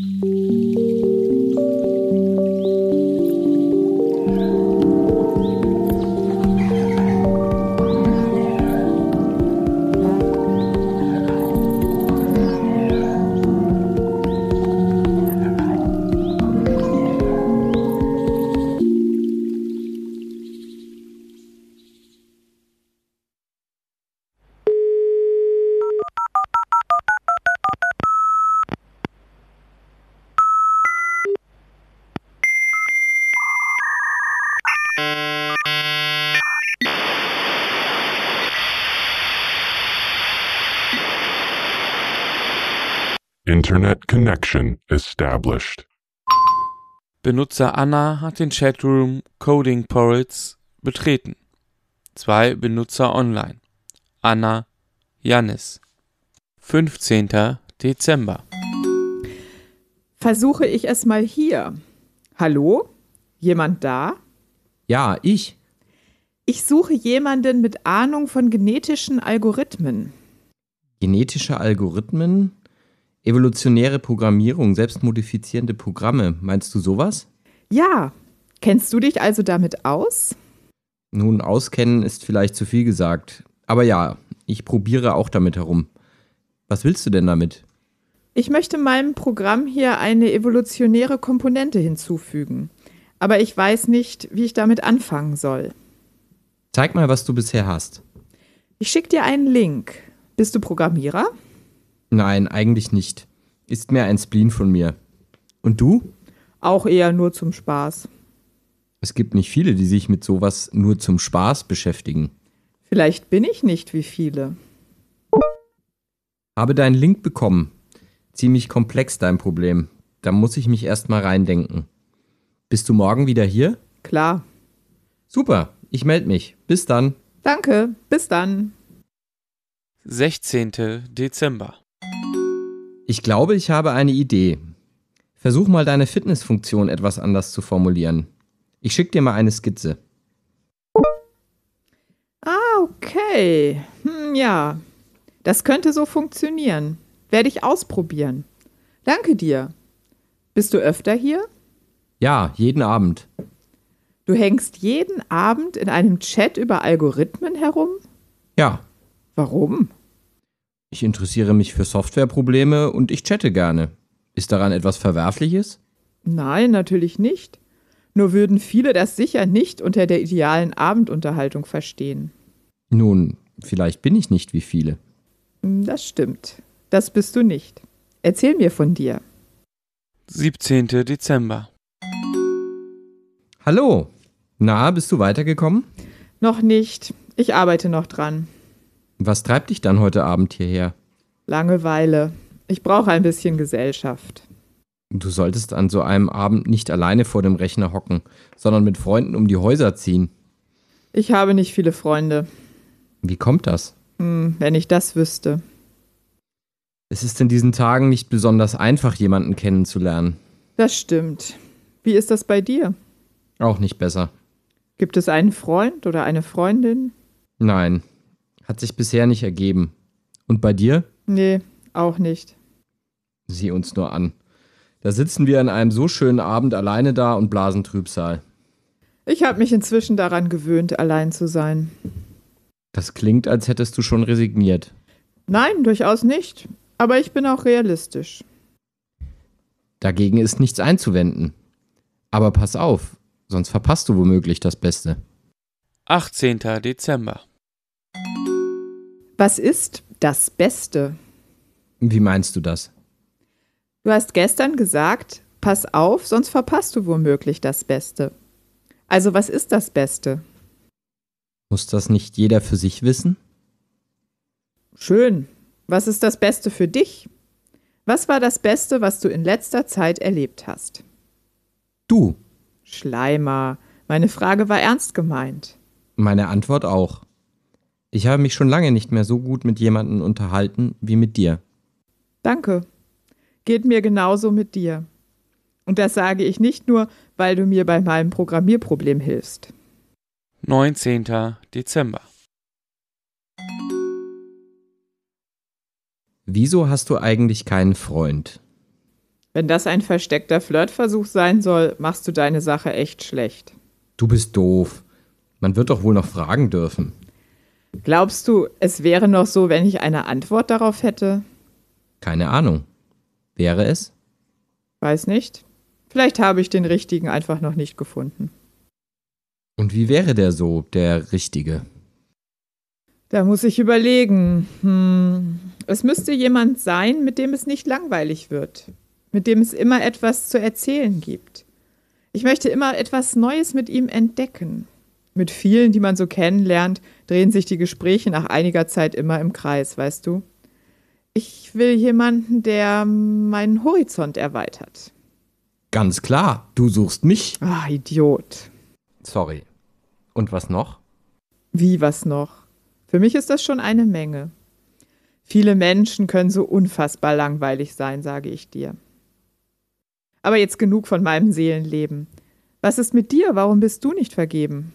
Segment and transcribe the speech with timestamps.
[0.00, 0.39] Mm-hmm.
[43.50, 45.84] Internet connection established.
[47.24, 51.34] Benutzer Anna hat den Chatroom Coding Porrits betreten.
[52.14, 53.56] Zwei Benutzer online.
[54.22, 54.68] Anna,
[55.20, 55.80] Jannis.
[56.58, 57.58] 15.
[57.82, 58.44] Dezember.
[60.14, 61.74] Versuche ich es mal hier.
[62.36, 62.88] Hallo?
[63.40, 64.14] Jemand da?
[64.86, 65.58] Ja, ich.
[66.46, 70.12] Ich suche jemanden mit Ahnung von genetischen Algorithmen.
[71.00, 72.59] Genetische Algorithmen?
[73.22, 76.36] Evolutionäre Programmierung, selbstmodifizierende Programme.
[76.40, 77.26] Meinst du sowas?
[77.70, 78.12] Ja.
[78.62, 80.34] Kennst du dich also damit aus?
[81.12, 83.44] Nun, auskennen ist vielleicht zu viel gesagt.
[83.66, 85.86] Aber ja, ich probiere auch damit herum.
[86.68, 87.64] Was willst du denn damit?
[88.32, 92.70] Ich möchte meinem Programm hier eine evolutionäre Komponente hinzufügen.
[93.18, 95.72] Aber ich weiß nicht, wie ich damit anfangen soll.
[96.72, 98.02] Zeig mal, was du bisher hast.
[98.78, 99.94] Ich schicke dir einen Link.
[100.36, 101.28] Bist du Programmierer?
[102.10, 103.26] Nein, eigentlich nicht.
[103.66, 104.96] Ist mehr ein Spleen von mir.
[105.62, 106.12] Und du?
[106.60, 108.08] Auch eher nur zum Spaß.
[109.00, 112.32] Es gibt nicht viele, die sich mit sowas nur zum Spaß beschäftigen.
[112.82, 114.56] Vielleicht bin ich nicht wie viele.
[116.58, 117.70] Habe deinen Link bekommen.
[118.32, 119.88] Ziemlich komplex dein Problem.
[120.20, 121.86] Da muss ich mich erst mal reindenken.
[122.68, 123.78] Bist du morgen wieder hier?
[124.02, 124.44] Klar.
[125.28, 126.56] Super, ich melde mich.
[126.66, 127.14] Bis dann.
[127.42, 128.72] Danke, bis dann.
[130.04, 131.04] 16.
[131.10, 131.76] Dezember.
[133.10, 134.58] Ich glaube, ich habe eine Idee.
[135.34, 138.28] Versuch mal deine Fitnessfunktion etwas anders zu formulieren.
[138.80, 139.98] Ich schicke dir mal eine Skizze.
[142.42, 143.82] Ah, okay.
[144.04, 144.78] Hm, ja.
[145.42, 146.98] Das könnte so funktionieren.
[147.30, 148.44] Werde ich ausprobieren.
[149.02, 149.74] Danke dir.
[150.54, 151.42] Bist du öfter hier?
[152.20, 153.26] Ja, jeden Abend.
[154.24, 157.88] Du hängst jeden Abend in einem Chat über Algorithmen herum?
[158.56, 158.78] Ja,
[159.34, 159.88] Warum?
[160.90, 163.90] Ich interessiere mich für Softwareprobleme und ich chatte gerne.
[164.34, 165.78] Ist daran etwas Verwerfliches?
[166.24, 167.58] Nein, natürlich nicht.
[168.14, 172.32] Nur würden viele das sicher nicht unter der idealen Abendunterhaltung verstehen.
[172.90, 174.98] Nun, vielleicht bin ich nicht wie viele.
[175.62, 176.56] Hm, Das stimmt.
[176.90, 177.80] Das bist du nicht.
[178.22, 179.20] Erzähl mir von dir.
[180.28, 180.88] 17.
[180.88, 181.70] Dezember.
[183.64, 184.08] Hallo.
[184.58, 185.84] Na, bist du weitergekommen?
[186.40, 187.14] Noch nicht.
[187.36, 188.48] Ich arbeite noch dran.
[189.22, 190.94] Was treibt dich dann heute Abend hierher?
[191.46, 192.32] Langeweile.
[192.68, 194.48] Ich brauche ein bisschen Gesellschaft.
[195.12, 198.22] Du solltest an so einem Abend nicht alleine vor dem Rechner hocken,
[198.56, 200.30] sondern mit Freunden um die Häuser ziehen.
[201.12, 202.46] Ich habe nicht viele Freunde.
[203.20, 203.94] Wie kommt das?
[204.18, 205.60] Hm, wenn ich das wüsste.
[207.10, 210.36] Es ist in diesen Tagen nicht besonders einfach, jemanden kennenzulernen.
[210.76, 211.56] Das stimmt.
[212.02, 212.94] Wie ist das bei dir?
[213.58, 214.30] Auch nicht besser.
[214.96, 217.12] Gibt es einen Freund oder eine Freundin?
[217.58, 218.02] Nein,
[218.70, 219.92] hat sich bisher nicht ergeben.
[220.46, 221.02] Und bei dir?
[221.26, 221.58] Nee,
[221.92, 222.54] auch nicht.
[223.48, 224.32] Sieh uns nur an.
[225.00, 228.42] Da sitzen wir an einem so schönen Abend alleine da und blasen Trübsal.
[229.26, 231.90] Ich habe mich inzwischen daran gewöhnt, allein zu sein.
[232.92, 234.94] Das klingt, als hättest du schon resigniert.
[235.48, 236.68] Nein, durchaus nicht.
[236.96, 238.44] Aber ich bin auch realistisch.
[239.98, 241.54] Dagegen ist nichts einzuwenden.
[242.30, 243.16] Aber pass auf,
[243.48, 245.16] sonst verpasst du womöglich das Beste.
[246.04, 246.60] 18.
[246.84, 247.40] Dezember.
[249.40, 251.16] Was ist das Beste?
[251.98, 252.90] Wie meinst du das?
[254.04, 258.32] Du hast gestern gesagt, pass auf, sonst verpasst du womöglich das Beste.
[259.08, 260.42] Also was ist das Beste?
[261.70, 263.38] Muss das nicht jeder für sich wissen?
[264.94, 265.48] Schön.
[265.86, 267.26] Was ist das Beste für dich?
[268.04, 271.02] Was war das Beste, was du in letzter Zeit erlebt hast?
[272.08, 272.34] Du.
[272.82, 275.78] Schleimer, meine Frage war ernst gemeint.
[276.16, 277.22] Meine Antwort auch.
[278.12, 281.60] Ich habe mich schon lange nicht mehr so gut mit jemandem unterhalten wie mit dir.
[282.42, 282.80] Danke.
[283.64, 285.04] Geht mir genauso mit dir.
[285.84, 289.72] Und das sage ich nicht nur, weil du mir bei meinem Programmierproblem hilfst.
[290.66, 291.54] 19.
[291.74, 292.20] Dezember.
[296.46, 298.60] Wieso hast du eigentlich keinen Freund?
[299.52, 303.72] Wenn das ein versteckter Flirtversuch sein soll, machst du deine Sache echt schlecht.
[304.16, 305.04] Du bist doof.
[305.60, 307.12] Man wird doch wohl noch fragen dürfen.
[308.04, 311.42] Glaubst du, es wäre noch so, wenn ich eine Antwort darauf hätte?
[312.20, 312.84] Keine Ahnung.
[313.54, 314.12] Wäre es?
[315.00, 315.64] Weiß nicht.
[316.08, 318.50] Vielleicht habe ich den richtigen einfach noch nicht gefunden.
[319.76, 321.82] Und wie wäre der so, der Richtige?
[323.30, 324.68] Da muss ich überlegen.
[324.82, 325.60] Hm.
[325.86, 328.86] Es müsste jemand sein, mit dem es nicht langweilig wird,
[329.32, 331.64] mit dem es immer etwas zu erzählen gibt.
[332.32, 334.86] Ich möchte immer etwas Neues mit ihm entdecken.
[335.34, 339.52] Mit vielen, die man so kennenlernt, drehen sich die Gespräche nach einiger Zeit immer im
[339.52, 340.42] Kreis, weißt du?
[341.32, 345.12] Ich will jemanden, der meinen Horizont erweitert.
[345.92, 347.56] Ganz klar, du suchst mich.
[347.60, 348.70] Ah, Idiot.
[349.22, 349.62] Sorry.
[350.34, 350.98] Und was noch?
[351.72, 352.64] Wie was noch?
[353.06, 354.50] Für mich ist das schon eine Menge.
[355.42, 358.94] Viele Menschen können so unfassbar langweilig sein, sage ich dir.
[360.42, 362.28] Aber jetzt genug von meinem Seelenleben.
[362.80, 363.54] Was ist mit dir?
[363.54, 364.92] Warum bist du nicht vergeben?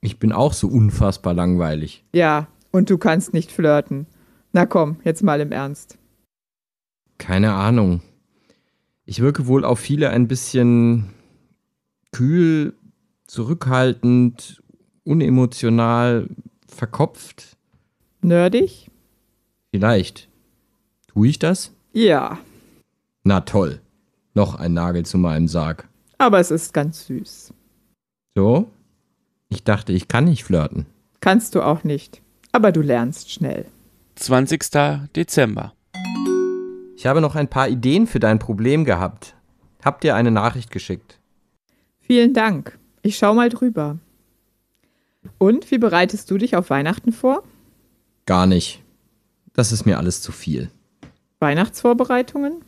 [0.00, 2.04] Ich bin auch so unfassbar langweilig.
[2.12, 4.06] Ja, und du kannst nicht flirten.
[4.52, 5.98] Na komm, jetzt mal im Ernst.
[7.18, 8.02] Keine Ahnung.
[9.04, 11.10] Ich wirke wohl auf viele ein bisschen
[12.12, 12.74] kühl,
[13.26, 14.62] zurückhaltend,
[15.04, 16.28] unemotional,
[16.68, 17.56] verkopft.
[18.22, 18.90] Nerdig?
[19.70, 20.28] Vielleicht.
[21.08, 21.72] Tue ich das?
[21.92, 22.38] Ja,
[23.24, 23.80] Na toll.
[24.34, 25.88] Noch ein Nagel zu meinem Sarg.
[26.18, 27.52] aber es ist ganz süß.
[28.34, 28.70] So?
[29.48, 30.86] Ich dachte, ich kann nicht flirten.
[31.20, 32.20] Kannst du auch nicht.
[32.52, 33.66] Aber du lernst schnell.
[34.16, 34.60] 20.
[35.14, 35.74] Dezember.
[36.96, 39.34] Ich habe noch ein paar Ideen für dein Problem gehabt.
[39.84, 41.20] Hab dir eine Nachricht geschickt.
[42.00, 42.78] Vielen Dank.
[43.02, 43.98] Ich schau mal drüber.
[45.38, 47.42] Und wie bereitest du dich auf Weihnachten vor?
[48.24, 48.82] Gar nicht.
[49.52, 50.70] Das ist mir alles zu viel.
[51.38, 52.62] Weihnachtsvorbereitungen?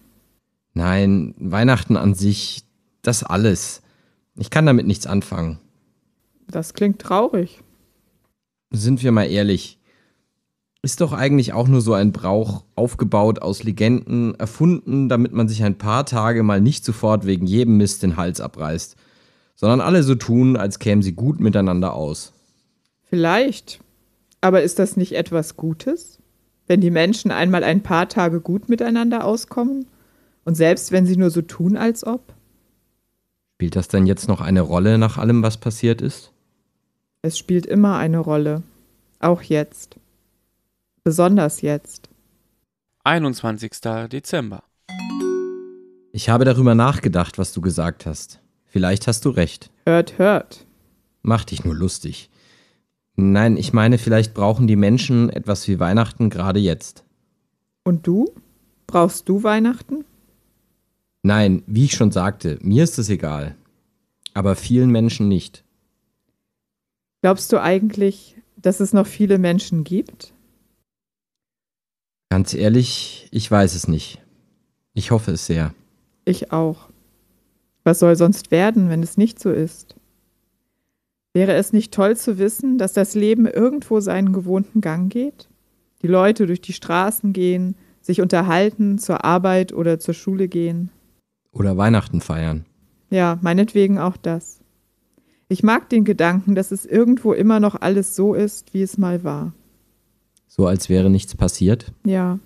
[0.74, 2.62] Nein, Weihnachten an sich,
[3.02, 3.82] das alles.
[4.36, 5.58] Ich kann damit nichts anfangen.
[6.50, 7.62] Das klingt traurig.
[8.70, 9.78] Sind wir mal ehrlich.
[10.82, 15.64] Ist doch eigentlich auch nur so ein Brauch, aufgebaut aus Legenden, erfunden, damit man sich
[15.64, 18.96] ein paar Tage mal nicht sofort wegen jedem Mist den Hals abreißt,
[19.56, 22.32] sondern alle so tun, als kämen sie gut miteinander aus.
[23.02, 23.80] Vielleicht.
[24.40, 26.18] Aber ist das nicht etwas Gutes?
[26.68, 29.86] Wenn die Menschen einmal ein paar Tage gut miteinander auskommen?
[30.44, 32.34] Und selbst wenn sie nur so tun, als ob?
[33.56, 36.32] Spielt das denn jetzt noch eine Rolle nach allem, was passiert ist?
[37.20, 38.62] Es spielt immer eine Rolle.
[39.18, 39.96] Auch jetzt.
[41.02, 42.08] Besonders jetzt.
[43.02, 43.72] 21.
[44.12, 44.62] Dezember.
[46.12, 48.40] Ich habe darüber nachgedacht, was du gesagt hast.
[48.66, 49.70] Vielleicht hast du recht.
[49.84, 50.64] Hört, hört.
[51.22, 52.30] Mach dich nur lustig.
[53.16, 57.02] Nein, ich meine, vielleicht brauchen die Menschen etwas wie Weihnachten gerade jetzt.
[57.82, 58.32] Und du?
[58.86, 60.04] Brauchst du Weihnachten?
[61.24, 63.56] Nein, wie ich schon sagte, mir ist es egal.
[64.34, 65.64] Aber vielen Menschen nicht.
[67.20, 70.32] Glaubst du eigentlich, dass es noch viele Menschen gibt?
[72.30, 74.22] Ganz ehrlich, ich weiß es nicht.
[74.94, 75.74] Ich hoffe es sehr.
[76.24, 76.88] Ich auch.
[77.84, 79.96] Was soll sonst werden, wenn es nicht so ist?
[81.32, 85.48] Wäre es nicht toll zu wissen, dass das Leben irgendwo seinen gewohnten Gang geht?
[86.02, 90.90] Die Leute durch die Straßen gehen, sich unterhalten, zur Arbeit oder zur Schule gehen.
[91.52, 92.64] Oder Weihnachten feiern.
[93.10, 94.60] Ja, meinetwegen auch das.
[95.48, 99.24] Ich mag den Gedanken, dass es irgendwo immer noch alles so ist, wie es mal
[99.24, 99.52] war.
[100.46, 101.92] So als wäre nichts passiert.
[102.04, 102.38] Ja,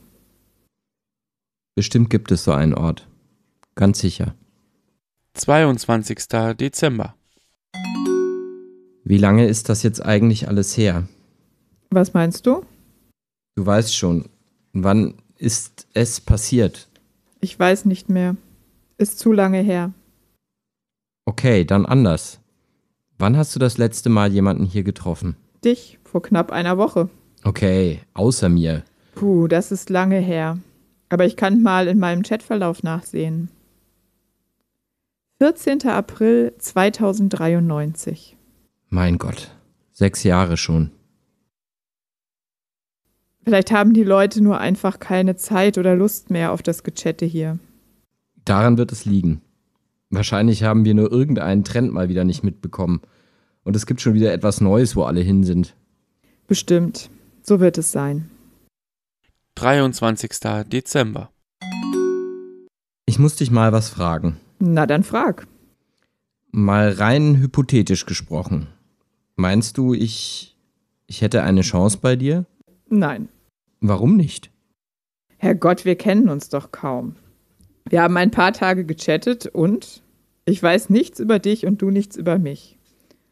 [1.75, 3.09] Bestimmt gibt es so einen Ort.
[3.75, 4.35] Ganz sicher.
[5.35, 6.18] 22.
[6.59, 7.14] Dezember.
[9.04, 11.09] Wie lange ist das jetzt eigentlich alles her?
[11.90, 12.64] was meinst du?
[13.54, 14.30] Du weißt schon,
[14.73, 16.88] wann ist es passiert?
[17.40, 18.37] Ich weiß nicht mehr.
[18.97, 19.92] Ist zu lange her.
[21.26, 22.40] Okay, dann anders.
[23.23, 25.37] Wann hast du das letzte Mal jemanden hier getroffen?
[25.64, 27.09] Dich vor knapp einer Woche.
[27.45, 28.83] Okay, außer mir.
[29.14, 30.59] Puh, das ist lange her.
[31.09, 33.49] Aber ich kann mal in meinem Chatverlauf nachsehen.
[35.38, 35.87] 14.
[35.87, 38.37] April 2093.
[38.88, 39.52] Mein Gott,
[39.93, 40.91] sechs Jahre schon.
[43.45, 47.61] Vielleicht haben die Leute nur einfach keine Zeit oder Lust mehr auf das Gechatte hier.
[48.45, 49.43] Daran wird es liegen.
[50.12, 53.00] Wahrscheinlich haben wir nur irgendeinen Trend mal wieder nicht mitbekommen.
[53.64, 55.75] Und es gibt schon wieder etwas Neues, wo alle hin sind.
[56.47, 57.09] Bestimmt.
[57.42, 58.31] So wird es sein.
[59.54, 60.31] 23.
[60.71, 61.31] Dezember.
[63.07, 64.37] Ich muss dich mal was fragen.
[64.59, 65.47] Na dann frag.
[66.50, 68.66] Mal rein hypothetisch gesprochen.
[69.37, 70.59] Meinst du, ich.
[71.07, 72.45] ich hätte eine Chance bei dir?
[72.90, 73.31] Nein.
[73.81, 74.50] Warum nicht?
[75.38, 77.16] Herrgott, wir kennen uns doch kaum.
[77.88, 80.01] Wir haben ein paar Tage gechattet und
[80.45, 82.79] ich weiß nichts über dich und du nichts über mich.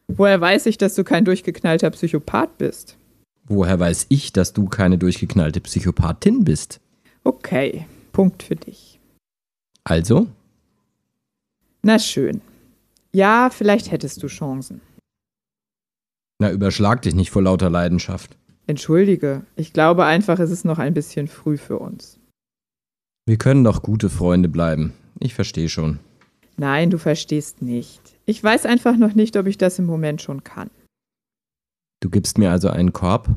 [0.07, 2.97] Woher weiß ich, dass du kein durchgeknallter Psychopath bist?
[3.45, 6.79] Woher weiß ich, dass du keine durchgeknallte Psychopathin bist?
[7.23, 8.99] Okay, Punkt für dich.
[9.83, 10.27] Also?
[11.81, 12.41] Na schön.
[13.11, 14.81] Ja, vielleicht hättest du Chancen.
[16.39, 18.37] Na, überschlag dich nicht vor lauter Leidenschaft.
[18.67, 22.19] Entschuldige, ich glaube einfach, es ist noch ein bisschen früh für uns.
[23.25, 24.93] Wir können doch gute Freunde bleiben.
[25.19, 25.99] Ich verstehe schon.
[26.57, 28.01] Nein, du verstehst nicht.
[28.25, 30.69] Ich weiß einfach noch nicht, ob ich das im Moment schon kann.
[32.01, 33.29] Du gibst mir also einen Korb?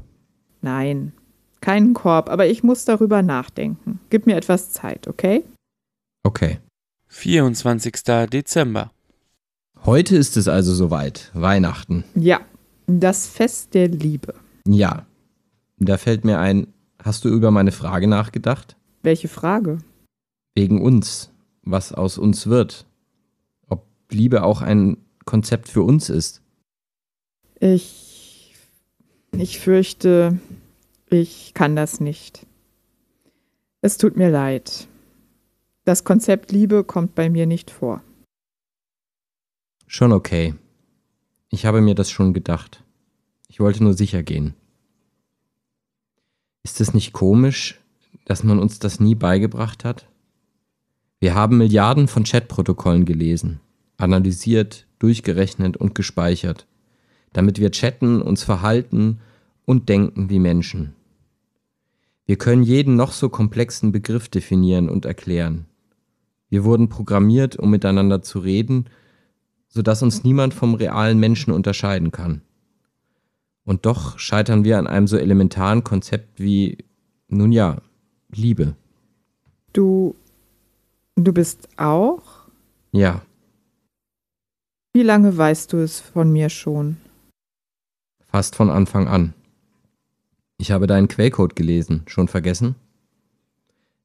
[0.62, 1.12] Nein,
[1.61, 4.00] keinen Korb, aber ich muss darüber nachdenken.
[4.11, 5.44] Gib mir etwas Zeit, okay?
[6.23, 6.59] Okay.
[7.09, 7.94] 24.
[8.30, 8.90] Dezember.
[9.85, 11.30] Heute ist es also soweit.
[11.35, 12.04] Weihnachten.
[12.14, 12.40] Ja,
[12.87, 14.35] das Fest der Liebe.
[14.66, 15.06] Ja.
[15.78, 16.68] Da fällt mir ein,
[17.02, 18.76] hast du über meine Frage nachgedacht?
[19.02, 19.78] Welche Frage?
[20.54, 21.30] Wegen uns.
[21.62, 22.87] Was aus uns wird.
[24.14, 26.42] Liebe auch ein Konzept für uns ist.
[27.61, 28.54] Ich.
[29.33, 30.38] Ich fürchte,
[31.11, 32.47] ich kann das nicht.
[33.80, 34.87] Es tut mir leid.
[35.85, 38.02] Das Konzept Liebe kommt bei mir nicht vor.
[39.87, 40.54] Schon okay.
[41.50, 42.83] Ich habe mir das schon gedacht.
[43.49, 44.54] Ich wollte nur sicher gehen.
[46.62, 47.80] Ist es nicht komisch,
[48.25, 50.09] dass man uns das nie beigebracht hat?
[51.21, 53.61] Wir haben Milliarden von Chatprotokollen gelesen,
[53.96, 56.66] analysiert, durchgerechnet und gespeichert,
[57.32, 59.20] damit wir chatten, uns verhalten
[59.64, 60.94] und denken wie Menschen.
[62.26, 65.66] Wir können jeden noch so komplexen Begriff definieren und erklären.
[66.48, 68.86] Wir wurden programmiert, um miteinander zu reden,
[69.68, 72.42] sodass uns niemand vom realen Menschen unterscheiden kann.
[73.64, 76.78] Und doch scheitern wir an einem so elementaren Konzept wie,
[77.28, 77.78] nun ja,
[78.30, 78.76] Liebe.
[79.72, 80.14] Du.
[81.16, 82.22] Du bist auch?
[82.92, 83.22] Ja,
[84.94, 86.96] Wie lange weißt du es von mir schon?
[88.34, 89.32] fast von Anfang an.
[90.58, 92.74] Ich habe deinen Quellcode gelesen, schon vergessen?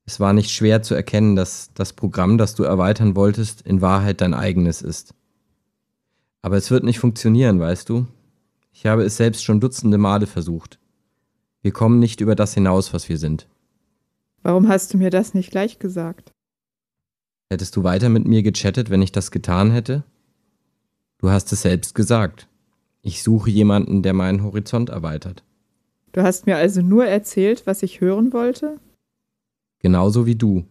[0.06, 4.22] Es war nicht schwer zu erkennen, dass das Programm, das du erweitern wolltest, in Wahrheit
[4.22, 5.16] dein eigenes ist.
[6.44, 8.06] Aber es wird nicht funktionieren, weißt du?
[8.72, 10.78] Ich habe es selbst schon dutzende Male versucht.
[11.64, 13.48] Wir kommen nicht über das hinaus, was wir sind.
[14.44, 16.34] Warum hast du mir das nicht gleich gesagt?
[17.50, 20.04] Hättest du weiter mit mir gechattet, wenn ich das getan hätte?
[21.20, 22.48] Du hast es selbst gesagt.
[23.02, 25.44] Ich suche jemanden, der meinen Horizont erweitert.
[26.14, 28.80] Du hast mir also nur erzählt, was ich hören wollte?
[29.80, 30.66] Genauso wie du.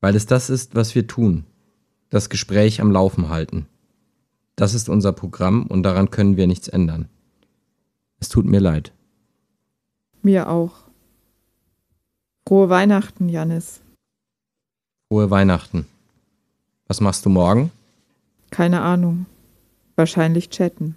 [0.00, 1.44] Weil es das ist, was wir tun.
[2.10, 3.66] Das Gespräch am Laufen halten.
[4.54, 7.08] Das ist unser Programm und daran können wir nichts ändern.
[8.20, 8.92] Es tut mir leid.
[10.22, 10.74] Mir auch.
[12.46, 13.80] Frohe Weihnachten, Janis.
[15.08, 15.86] Frohe Weihnachten.
[16.86, 17.70] Was machst du morgen?
[18.52, 19.24] Keine Ahnung.
[19.96, 20.94] Wahrscheinlich chatten.